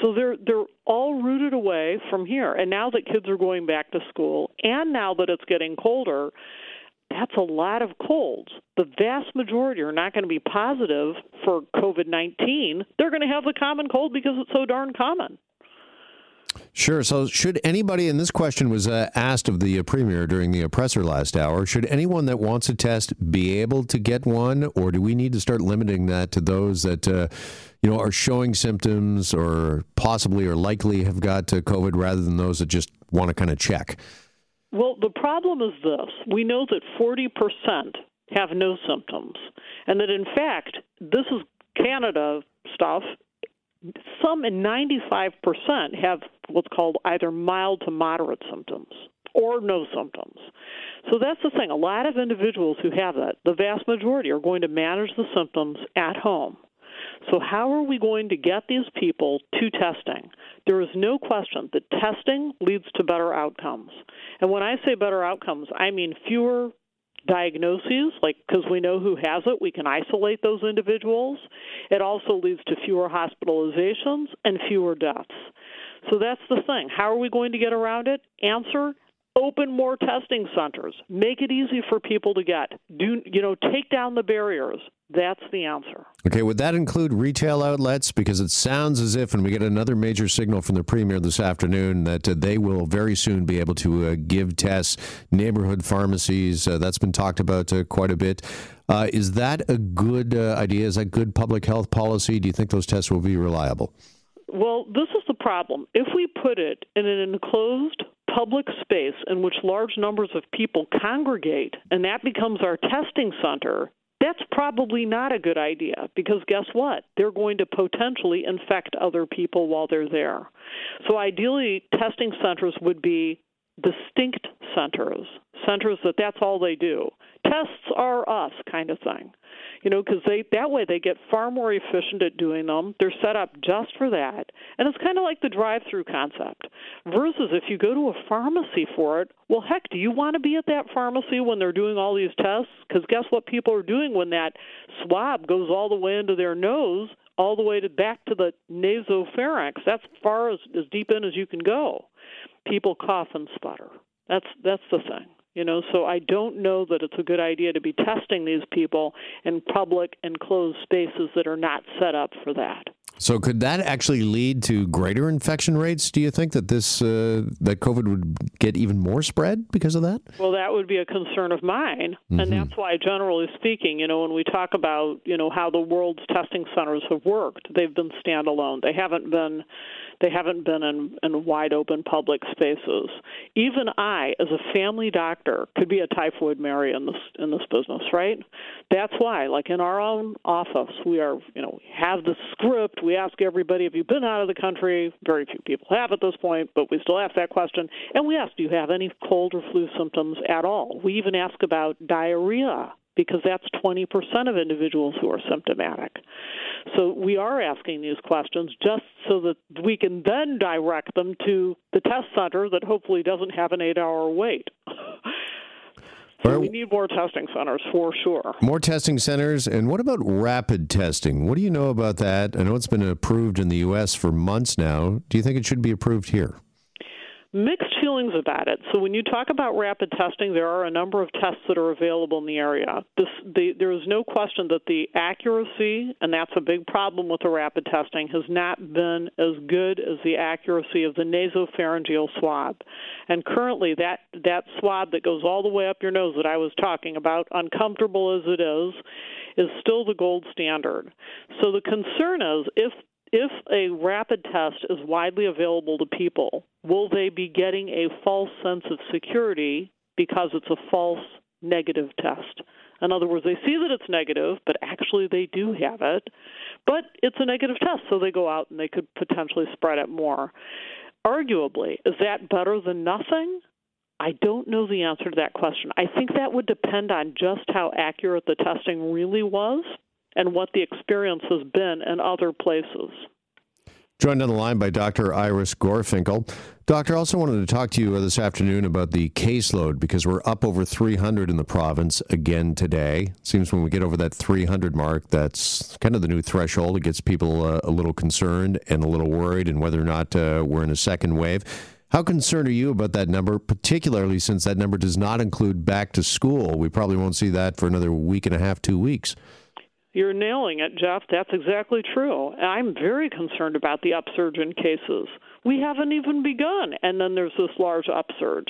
So 0.00 0.14
they're 0.14 0.36
they're 0.46 0.64
all 0.86 1.20
rooted 1.22 1.52
away 1.52 2.00
from 2.08 2.24
here. 2.24 2.54
And 2.54 2.70
now 2.70 2.88
that 2.90 3.04
kids 3.04 3.28
are 3.28 3.36
going 3.36 3.66
back 3.66 3.90
to 3.90 3.98
school 4.08 4.52
and 4.62 4.90
now 4.90 5.12
that 5.14 5.28
it's 5.28 5.44
getting 5.46 5.76
colder, 5.76 6.30
that's 7.10 7.34
a 7.36 7.40
lot 7.40 7.82
of 7.82 7.90
colds. 8.06 8.50
The 8.76 8.84
vast 8.98 9.34
majority 9.34 9.80
are 9.82 9.92
not 9.92 10.12
going 10.12 10.24
to 10.24 10.28
be 10.28 10.38
positive 10.38 11.14
for 11.44 11.62
COVID 11.74 12.06
19. 12.06 12.84
They're 12.98 13.10
going 13.10 13.22
to 13.22 13.26
have 13.28 13.44
the 13.44 13.54
common 13.58 13.88
cold 13.88 14.12
because 14.12 14.32
it's 14.36 14.50
so 14.52 14.66
darn 14.66 14.92
common. 14.92 15.38
Sure. 16.72 17.02
So, 17.02 17.26
should 17.26 17.60
anybody, 17.64 18.08
and 18.08 18.18
this 18.18 18.30
question 18.30 18.70
was 18.70 18.86
uh, 18.86 19.10
asked 19.14 19.48
of 19.48 19.60
the 19.60 19.78
uh, 19.78 19.82
premier 19.82 20.26
during 20.26 20.50
the 20.50 20.62
oppressor 20.62 21.04
last 21.04 21.36
hour, 21.36 21.66
should 21.66 21.86
anyone 21.86 22.26
that 22.26 22.38
wants 22.38 22.68
a 22.68 22.74
test 22.74 23.12
be 23.30 23.60
able 23.60 23.84
to 23.84 23.98
get 23.98 24.26
one, 24.26 24.64
or 24.74 24.90
do 24.90 25.00
we 25.00 25.14
need 25.14 25.32
to 25.32 25.40
start 25.40 25.60
limiting 25.60 26.06
that 26.06 26.30
to 26.32 26.40
those 26.40 26.82
that, 26.84 27.06
uh, 27.06 27.28
you 27.82 27.90
know, 27.90 27.98
are 27.98 28.12
showing 28.12 28.54
symptoms 28.54 29.34
or 29.34 29.84
possibly 29.96 30.46
or 30.46 30.56
likely 30.56 31.04
have 31.04 31.20
got 31.20 31.52
uh, 31.52 31.60
COVID 31.60 31.92
rather 31.94 32.22
than 32.22 32.36
those 32.36 32.60
that 32.60 32.66
just 32.66 32.90
want 33.10 33.28
to 33.28 33.34
kind 33.34 33.50
of 33.50 33.58
check? 33.58 33.98
Well, 34.72 34.96
the 35.00 35.10
problem 35.10 35.62
is 35.62 35.74
this 35.82 36.10
we 36.30 36.44
know 36.44 36.66
that 36.68 36.82
40% 37.00 37.28
have 38.30 38.50
no 38.54 38.76
symptoms, 38.86 39.34
and 39.86 40.00
that 40.00 40.10
in 40.10 40.24
fact, 40.36 40.78
this 41.00 41.24
is 41.30 41.42
Canada 41.76 42.40
stuff. 42.74 43.02
Some 44.22 44.44
in 44.44 44.62
95% 44.62 45.32
have 46.02 46.20
what's 46.48 46.68
called 46.74 46.96
either 47.04 47.30
mild 47.30 47.82
to 47.84 47.90
moderate 47.90 48.42
symptoms 48.50 48.92
or 49.34 49.60
no 49.60 49.86
symptoms. 49.94 50.38
So 51.10 51.18
that's 51.18 51.40
the 51.42 51.50
thing. 51.50 51.70
A 51.70 51.76
lot 51.76 52.06
of 52.06 52.18
individuals 52.18 52.76
who 52.82 52.90
have 52.90 53.14
that, 53.14 53.36
the 53.44 53.54
vast 53.54 53.86
majority, 53.86 54.30
are 54.30 54.40
going 54.40 54.62
to 54.62 54.68
manage 54.68 55.10
the 55.16 55.24
symptoms 55.34 55.78
at 55.96 56.16
home. 56.16 56.56
So, 57.30 57.40
how 57.40 57.72
are 57.72 57.82
we 57.82 57.98
going 57.98 58.30
to 58.30 58.36
get 58.36 58.64
these 58.68 58.86
people 58.98 59.40
to 59.54 59.70
testing? 59.70 60.30
There 60.66 60.80
is 60.80 60.88
no 60.94 61.18
question 61.18 61.68
that 61.72 61.90
testing 61.90 62.52
leads 62.60 62.84
to 62.96 63.04
better 63.04 63.32
outcomes. 63.34 63.90
And 64.40 64.50
when 64.50 64.62
I 64.62 64.76
say 64.84 64.94
better 64.94 65.24
outcomes, 65.24 65.68
I 65.76 65.90
mean 65.90 66.14
fewer 66.26 66.70
diagnoses, 67.26 68.12
like 68.22 68.36
because 68.46 68.64
we 68.70 68.80
know 68.80 69.00
who 69.00 69.16
has 69.16 69.42
it, 69.46 69.60
we 69.60 69.70
can 69.70 69.86
isolate 69.86 70.40
those 70.42 70.62
individuals. 70.62 71.38
It 71.90 72.00
also 72.00 72.40
leads 72.42 72.62
to 72.66 72.76
fewer 72.84 73.08
hospitalizations 73.08 74.26
and 74.44 74.58
fewer 74.68 74.94
deaths. 74.94 75.28
So 76.10 76.18
that's 76.18 76.40
the 76.48 76.62
thing. 76.66 76.88
How 76.94 77.12
are 77.12 77.18
we 77.18 77.28
going 77.28 77.52
to 77.52 77.58
get 77.58 77.72
around 77.72 78.08
it? 78.08 78.20
Answer 78.42 78.94
open 79.36 79.70
more 79.70 79.96
testing 79.96 80.48
centers. 80.56 80.94
Make 81.08 81.40
it 81.40 81.50
easy 81.50 81.82
for 81.88 82.00
people 82.00 82.34
to 82.34 82.44
get. 82.44 82.72
Do 82.96 83.22
you 83.24 83.42
know 83.42 83.54
take 83.54 83.88
down 83.90 84.14
the 84.14 84.22
barriers. 84.22 84.78
That's 85.10 85.40
the 85.52 85.64
answer. 85.64 86.06
Okay 86.26 86.42
would 86.42 86.58
that 86.58 86.74
include 86.74 87.12
retail 87.12 87.62
outlets? 87.62 88.12
Because 88.12 88.40
it 88.40 88.50
sounds 88.50 89.00
as 89.00 89.16
if 89.16 89.32
and 89.32 89.42
we 89.42 89.50
get 89.50 89.62
another 89.62 89.96
major 89.96 90.28
signal 90.28 90.60
from 90.60 90.74
the 90.74 90.84
premier 90.84 91.18
this 91.20 91.40
afternoon 91.40 92.04
that 92.04 92.28
uh, 92.28 92.34
they 92.36 92.58
will 92.58 92.86
very 92.86 93.14
soon 93.14 93.44
be 93.44 93.58
able 93.58 93.74
to 93.76 94.08
uh, 94.08 94.16
give 94.26 94.56
tests. 94.56 94.96
Neighborhood 95.30 95.84
pharmacies 95.84 96.68
uh, 96.68 96.78
that's 96.78 96.98
been 96.98 97.12
talked 97.12 97.40
about 97.40 97.72
uh, 97.72 97.84
quite 97.84 98.10
a 98.10 98.16
bit. 98.16 98.42
Uh, 98.88 99.08
is 99.12 99.32
that 99.32 99.62
a 99.68 99.78
good 99.78 100.34
uh, 100.34 100.54
idea? 100.58 100.86
Is 100.86 100.96
that 100.96 101.06
good 101.06 101.34
public 101.34 101.64
health 101.64 101.90
policy? 101.90 102.38
Do 102.40 102.48
you 102.48 102.52
think 102.52 102.70
those 102.70 102.86
tests 102.86 103.10
will 103.10 103.20
be 103.20 103.36
reliable? 103.36 103.94
Well 104.48 104.84
this 104.92 105.08
is 105.16 105.22
the 105.26 105.34
problem. 105.34 105.86
If 105.94 106.08
we 106.14 106.26
put 106.26 106.58
it 106.58 106.84
in 106.96 107.06
an 107.06 107.32
enclosed 107.32 108.02
public 108.34 108.66
space 108.80 109.14
in 109.26 109.42
which 109.42 109.54
large 109.62 109.92
numbers 109.96 110.30
of 110.34 110.42
people 110.52 110.86
congregate 111.00 111.74
and 111.90 112.04
that 112.04 112.22
becomes 112.22 112.60
our 112.62 112.76
testing 112.76 113.32
center, 113.42 113.90
that's 114.20 114.42
probably 114.50 115.04
not 115.04 115.32
a 115.32 115.38
good 115.38 115.58
idea 115.58 116.08
because 116.16 116.42
guess 116.46 116.64
what? 116.72 117.04
They're 117.16 117.30
going 117.30 117.58
to 117.58 117.66
potentially 117.66 118.44
infect 118.46 118.96
other 119.00 119.26
people 119.26 119.68
while 119.68 119.86
they're 119.86 120.08
there. 120.08 120.48
So, 121.06 121.16
ideally, 121.16 121.84
testing 121.98 122.32
centers 122.42 122.74
would 122.80 123.00
be 123.00 123.40
distinct 123.80 124.46
centers, 124.74 125.26
centers 125.66 125.98
that 126.04 126.14
that's 126.18 126.38
all 126.40 126.58
they 126.58 126.74
do. 126.74 127.08
Tests 127.46 127.92
are 127.96 128.28
us 128.28 128.52
kind 128.70 128.90
of 128.90 128.98
thing 128.98 129.30
you 129.82 129.90
know, 129.90 130.02
because 130.02 130.22
they 130.26 130.44
that 130.52 130.70
way 130.70 130.84
they 130.86 130.98
get 130.98 131.16
far 131.30 131.50
more 131.50 131.72
efficient 131.72 132.22
at 132.22 132.36
doing 132.36 132.66
them. 132.66 132.94
They're 132.98 133.12
set 133.22 133.36
up 133.36 133.54
just 133.64 133.96
for 133.96 134.10
that, 134.10 134.50
and 134.78 134.88
it's 134.88 134.98
kind 134.98 135.18
of 135.18 135.24
like 135.24 135.40
the 135.40 135.48
drive-through 135.48 136.04
concept. 136.04 136.68
Versus 137.06 137.50
if 137.52 137.64
you 137.68 137.78
go 137.78 137.94
to 137.94 138.08
a 138.08 138.28
pharmacy 138.28 138.86
for 138.96 139.22
it, 139.22 139.30
well, 139.48 139.60
heck, 139.60 139.82
do 139.90 139.98
you 139.98 140.10
want 140.10 140.34
to 140.34 140.40
be 140.40 140.56
at 140.56 140.66
that 140.66 140.86
pharmacy 140.92 141.40
when 141.40 141.58
they're 141.58 141.72
doing 141.72 141.96
all 141.96 142.14
these 142.14 142.30
tests? 142.36 142.72
Because 142.86 143.04
guess 143.08 143.24
what 143.30 143.46
people 143.46 143.72
are 143.74 143.82
doing 143.82 144.14
when 144.14 144.30
that 144.30 144.52
swab 145.04 145.46
goes 145.46 145.70
all 145.70 145.88
the 145.88 145.96
way 145.96 146.16
into 146.16 146.34
their 146.34 146.54
nose, 146.54 147.08
all 147.36 147.56
the 147.56 147.62
way 147.62 147.80
to 147.80 147.88
back 147.88 148.24
to 148.26 148.34
the 148.34 148.52
nasopharynx. 148.70 149.74
That's 149.86 150.02
far 150.22 150.50
as, 150.50 150.58
as 150.76 150.84
deep 150.90 151.10
in 151.10 151.24
as 151.24 151.36
you 151.36 151.46
can 151.46 151.60
go. 151.60 152.06
People 152.66 152.94
cough 152.94 153.28
and 153.34 153.48
sputter. 153.54 153.88
That's 154.28 154.46
that's 154.62 154.82
the 154.90 154.98
thing. 154.98 155.26
You 155.54 155.64
know, 155.64 155.82
so 155.92 156.04
I 156.04 156.20
don't 156.20 156.62
know 156.62 156.84
that 156.88 157.02
it's 157.02 157.18
a 157.18 157.22
good 157.22 157.40
idea 157.40 157.72
to 157.72 157.80
be 157.80 157.92
testing 157.92 158.44
these 158.44 158.62
people 158.70 159.14
in 159.44 159.60
public 159.60 160.14
enclosed 160.22 160.78
spaces 160.82 161.30
that 161.34 161.46
are 161.46 161.56
not 161.56 161.82
set 161.98 162.14
up 162.14 162.30
for 162.44 162.54
that. 162.54 162.84
So 163.18 163.40
could 163.40 163.60
that 163.60 163.80
actually 163.80 164.22
lead 164.22 164.62
to 164.64 164.86
greater 164.86 165.28
infection 165.28 165.76
rates? 165.76 166.10
Do 166.10 166.20
you 166.20 166.30
think 166.30 166.52
that 166.52 166.68
this 166.68 167.02
uh, 167.02 167.42
that 167.60 167.80
COVID 167.80 168.06
would 168.08 168.58
get 168.60 168.76
even 168.76 168.98
more 168.98 169.22
spread 169.22 169.68
because 169.72 169.96
of 169.96 170.02
that? 170.02 170.22
Well, 170.38 170.52
that 170.52 170.72
would 170.72 170.86
be 170.86 170.98
a 170.98 171.04
concern 171.04 171.50
of 171.50 171.62
mine, 171.62 172.16
mm-hmm. 172.30 172.40
and 172.40 172.52
that's 172.52 172.76
why, 172.76 172.96
generally 172.96 173.46
speaking, 173.56 173.98
you 173.98 174.06
know, 174.06 174.22
when 174.22 174.34
we 174.34 174.44
talk 174.44 174.70
about 174.72 175.20
you 175.24 175.36
know 175.36 175.50
how 175.50 175.68
the 175.68 175.80
world's 175.80 176.22
testing 176.32 176.64
centers 176.76 177.02
have 177.10 177.24
worked, 177.24 177.66
they've 177.74 177.94
been 177.94 178.10
standalone. 178.24 178.82
They 178.82 178.92
haven't 178.92 179.30
been 179.30 179.64
they 180.20 180.30
haven't 180.30 180.64
been 180.64 180.82
in, 180.82 181.16
in 181.22 181.44
wide 181.44 181.72
open 181.72 182.02
public 182.02 182.42
spaces. 182.50 183.08
Even 183.54 183.88
I, 183.96 184.34
as 184.40 184.48
a 184.48 184.72
family 184.72 185.10
doctor, 185.10 185.68
could 185.76 185.88
be 185.88 186.00
a 186.00 186.06
typhoid 186.08 186.58
Mary 186.58 186.92
in 186.92 187.06
this 187.06 187.14
in 187.38 187.50
this 187.50 187.62
business, 187.70 188.02
right? 188.12 188.38
That's 188.90 189.12
why, 189.18 189.46
like 189.46 189.70
in 189.70 189.80
our 189.80 190.00
own 190.00 190.34
office, 190.44 190.94
we 191.06 191.20
are, 191.20 191.38
you 191.54 191.62
know, 191.62 191.78
have 191.94 192.24
the 192.24 192.34
script. 192.52 193.02
We 193.02 193.16
ask 193.16 193.40
everybody, 193.40 193.84
"Have 193.84 193.94
you 193.94 194.04
been 194.04 194.24
out 194.24 194.42
of 194.42 194.48
the 194.48 194.60
country?" 194.60 195.12
Very 195.24 195.44
few 195.44 195.60
people 195.64 195.86
have 195.90 196.12
at 196.12 196.20
this 196.20 196.36
point, 196.36 196.70
but 196.74 196.90
we 196.90 196.98
still 197.02 197.18
ask 197.18 197.34
that 197.36 197.50
question. 197.50 197.88
And 198.14 198.26
we 198.26 198.36
ask, 198.36 198.56
"Do 198.56 198.62
you 198.62 198.70
have 198.70 198.90
any 198.90 199.10
cold 199.28 199.54
or 199.54 199.62
flu 199.70 199.88
symptoms 199.96 200.38
at 200.48 200.64
all?" 200.64 201.00
We 201.02 201.14
even 201.14 201.34
ask 201.34 201.62
about 201.62 201.96
diarrhea 202.06 202.92
because 203.18 203.40
that's 203.44 203.64
20% 203.84 204.06
of 204.48 204.56
individuals 204.56 205.12
who 205.20 205.28
are 205.28 205.40
symptomatic. 205.50 206.12
So 206.96 207.12
we 207.12 207.36
are 207.36 207.60
asking 207.60 208.00
these 208.00 208.16
questions 208.24 208.70
just 208.80 209.02
so 209.28 209.40
that 209.40 209.56
we 209.84 209.96
can 209.96 210.22
then 210.24 210.56
direct 210.58 211.12
them 211.16 211.34
to 211.44 211.76
the 211.92 212.00
test 212.00 212.26
center 212.34 212.70
that 212.70 212.84
hopefully 212.84 213.24
doesn't 213.24 213.50
have 213.50 213.72
an 213.72 213.82
eight 213.82 213.98
hour 213.98 214.30
wait. 214.30 214.68
So 216.44 216.60
we 216.60 216.68
need 216.68 216.92
more 216.92 217.08
testing 217.08 217.48
centers 217.52 217.82
for 217.90 218.14
sure. 218.22 218.54
More 218.62 218.78
testing 218.78 219.18
centers. 219.18 219.66
And 219.66 219.88
what 219.88 219.98
about 219.98 220.20
rapid 220.22 220.88
testing? 220.88 221.48
What 221.48 221.56
do 221.56 221.62
you 221.62 221.70
know 221.70 221.90
about 221.90 222.18
that? 222.18 222.56
I 222.56 222.62
know 222.62 222.76
it's 222.76 222.86
been 222.86 223.02
approved 223.02 223.58
in 223.58 223.68
the 223.68 223.78
U.S. 223.78 224.14
for 224.14 224.30
months 224.30 224.78
now. 224.78 225.20
Do 225.28 225.36
you 225.36 225.42
think 225.42 225.58
it 225.58 225.66
should 225.66 225.82
be 225.82 225.90
approved 225.90 226.30
here? 226.30 226.60
Mixed 227.52 227.94
feelings 228.00 228.32
about 228.38 228.68
it. 228.68 228.78
So 228.92 229.00
when 229.00 229.14
you 229.14 229.22
talk 229.22 229.48
about 229.50 229.76
rapid 229.76 230.12
testing, 230.12 230.52
there 230.52 230.68
are 230.68 230.84
a 230.84 230.90
number 230.90 231.22
of 231.22 231.30
tests 231.32 231.62
that 231.66 231.78
are 231.78 231.90
available 231.90 232.38
in 232.38 232.46
the 232.46 232.58
area. 232.58 233.02
This, 233.16 233.26
the, 233.44 233.72
there 233.78 233.92
is 233.92 234.02
no 234.06 234.22
question 234.22 234.68
that 234.68 234.82
the 234.86 235.08
accuracy, 235.14 236.14
and 236.20 236.32
that's 236.32 236.52
a 236.56 236.60
big 236.60 236.86
problem 236.86 237.28
with 237.28 237.40
the 237.42 237.48
rapid 237.48 237.86
testing, 237.86 238.28
has 238.28 238.42
not 238.48 238.92
been 238.92 239.30
as 239.38 239.54
good 239.66 239.98
as 239.98 240.18
the 240.24 240.36
accuracy 240.36 241.04
of 241.04 241.14
the 241.14 241.22
nasopharyngeal 241.22 242.28
swab. 242.38 242.76
And 243.28 243.44
currently, 243.44 243.94
that 243.96 244.20
that 244.44 244.64
swab 244.78 245.12
that 245.12 245.22
goes 245.22 245.42
all 245.42 245.62
the 245.62 245.68
way 245.68 245.88
up 245.88 245.98
your 246.02 246.10
nose 246.10 246.34
that 246.36 246.46
I 246.46 246.58
was 246.58 246.72
talking 246.78 247.16
about, 247.16 247.48
uncomfortable 247.50 248.38
as 248.38 248.42
it 248.46 248.60
is, 248.60 248.94
is 249.56 249.70
still 249.80 250.04
the 250.04 250.14
gold 250.14 250.44
standard. 250.52 251.12
So 251.62 251.72
the 251.72 251.80
concern 251.80 252.42
is 252.42 252.66
if 252.76 252.92
if 253.32 253.50
a 253.72 253.88
rapid 253.88 254.44
test 254.44 254.84
is 254.88 254.98
widely 255.04 255.46
available 255.46 255.98
to 255.98 256.06
people, 256.06 256.64
will 256.82 257.08
they 257.08 257.28
be 257.28 257.48
getting 257.48 257.88
a 257.88 258.08
false 258.24 258.50
sense 258.62 258.84
of 258.90 258.98
security 259.12 259.92
because 260.16 260.50
it's 260.54 260.70
a 260.70 260.90
false 260.90 261.24
negative 261.62 262.10
test? 262.20 262.62
In 263.00 263.12
other 263.12 263.26
words, 263.26 263.44
they 263.44 263.54
see 263.64 263.76
that 263.76 263.90
it's 263.90 264.08
negative, 264.08 264.58
but 264.66 264.76
actually 264.82 265.28
they 265.30 265.48
do 265.52 265.72
have 265.72 266.00
it, 266.02 266.28
but 266.86 267.04
it's 267.22 267.36
a 267.38 267.46
negative 267.46 267.76
test, 267.78 268.02
so 268.10 268.18
they 268.18 268.32
go 268.32 268.48
out 268.48 268.70
and 268.70 268.78
they 268.78 268.88
could 268.88 269.06
potentially 269.14 269.66
spread 269.72 269.98
it 269.98 270.08
more. 270.08 270.52
Arguably, 271.26 271.94
is 272.04 272.14
that 272.20 272.48
better 272.48 272.80
than 272.80 273.04
nothing? 273.04 273.60
I 274.20 274.32
don't 274.40 274.66
know 274.66 274.88
the 274.88 275.04
answer 275.04 275.30
to 275.30 275.36
that 275.36 275.52
question. 275.52 275.90
I 275.96 276.06
think 276.12 276.30
that 276.34 276.52
would 276.52 276.66
depend 276.66 277.12
on 277.12 277.34
just 277.38 277.62
how 277.68 277.92
accurate 277.96 278.44
the 278.46 278.56
testing 278.56 279.12
really 279.12 279.44
was 279.44 279.84
and 280.36 280.54
what 280.54 280.68
the 280.74 280.82
experience 280.82 281.42
has 281.48 281.62
been 281.72 282.02
in 282.02 282.20
other 282.20 282.52
places. 282.52 283.10
Joined 284.18 284.42
on 284.42 284.48
the 284.48 284.54
line 284.54 284.78
by 284.78 284.90
Dr. 284.90 285.32
Iris 285.32 285.76
Gorfinkel. 285.76 286.50
Doctor, 286.86 287.14
I 287.14 287.18
also 287.18 287.38
wanted 287.38 287.60
to 287.60 287.72
talk 287.72 287.90
to 287.90 288.00
you 288.00 288.18
this 288.18 288.36
afternoon 288.36 288.84
about 288.84 289.12
the 289.12 289.28
caseload 289.30 290.00
because 290.00 290.26
we're 290.26 290.42
up 290.44 290.64
over 290.64 290.84
300 290.84 291.50
in 291.50 291.56
the 291.56 291.62
province 291.62 292.20
again 292.28 292.74
today. 292.74 293.32
Seems 293.44 293.72
when 293.72 293.84
we 293.84 293.90
get 293.90 294.02
over 294.02 294.16
that 294.16 294.34
300 294.34 294.96
mark, 294.96 295.28
that's 295.28 295.96
kind 295.98 296.16
of 296.16 296.22
the 296.22 296.26
new 296.26 296.42
threshold. 296.42 296.96
It 296.96 297.04
gets 297.04 297.20
people 297.20 297.62
uh, 297.62 297.80
a 297.84 297.92
little 297.92 298.12
concerned 298.12 298.80
and 298.88 299.04
a 299.04 299.06
little 299.06 299.30
worried 299.30 299.68
and 299.68 299.80
whether 299.80 300.00
or 300.00 300.04
not 300.04 300.34
uh, 300.34 300.64
we're 300.66 300.82
in 300.82 300.90
a 300.90 300.96
second 300.96 301.36
wave. 301.36 301.62
How 302.10 302.24
concerned 302.24 302.66
are 302.66 302.72
you 302.72 302.90
about 302.90 303.12
that 303.12 303.28
number, 303.28 303.60
particularly 303.60 304.40
since 304.40 304.64
that 304.64 304.78
number 304.78 304.98
does 304.98 305.16
not 305.16 305.40
include 305.40 305.84
back 305.84 306.10
to 306.14 306.24
school? 306.24 306.76
We 306.76 306.88
probably 306.88 307.16
won't 307.16 307.36
see 307.36 307.50
that 307.50 307.76
for 307.76 307.86
another 307.86 308.10
week 308.10 308.46
and 308.46 308.54
a 308.54 308.58
half, 308.58 308.82
two 308.82 308.98
weeks. 308.98 309.36
You're 310.18 310.32
nailing 310.32 310.80
it, 310.80 310.96
Jeff. 310.98 311.22
That's 311.30 311.50
exactly 311.52 312.02
true. 312.12 312.52
I'm 312.54 312.92
very 312.92 313.30
concerned 313.30 313.76
about 313.76 314.02
the 314.02 314.14
upsurge 314.14 314.58
in 314.58 314.72
cases. 314.72 315.28
We 315.64 315.78
haven't 315.78 316.10
even 316.10 316.42
begun, 316.42 316.94
and 317.04 317.20
then 317.20 317.36
there's 317.36 317.52
this 317.56 317.70
large 317.78 318.06
upsurge. 318.12 318.66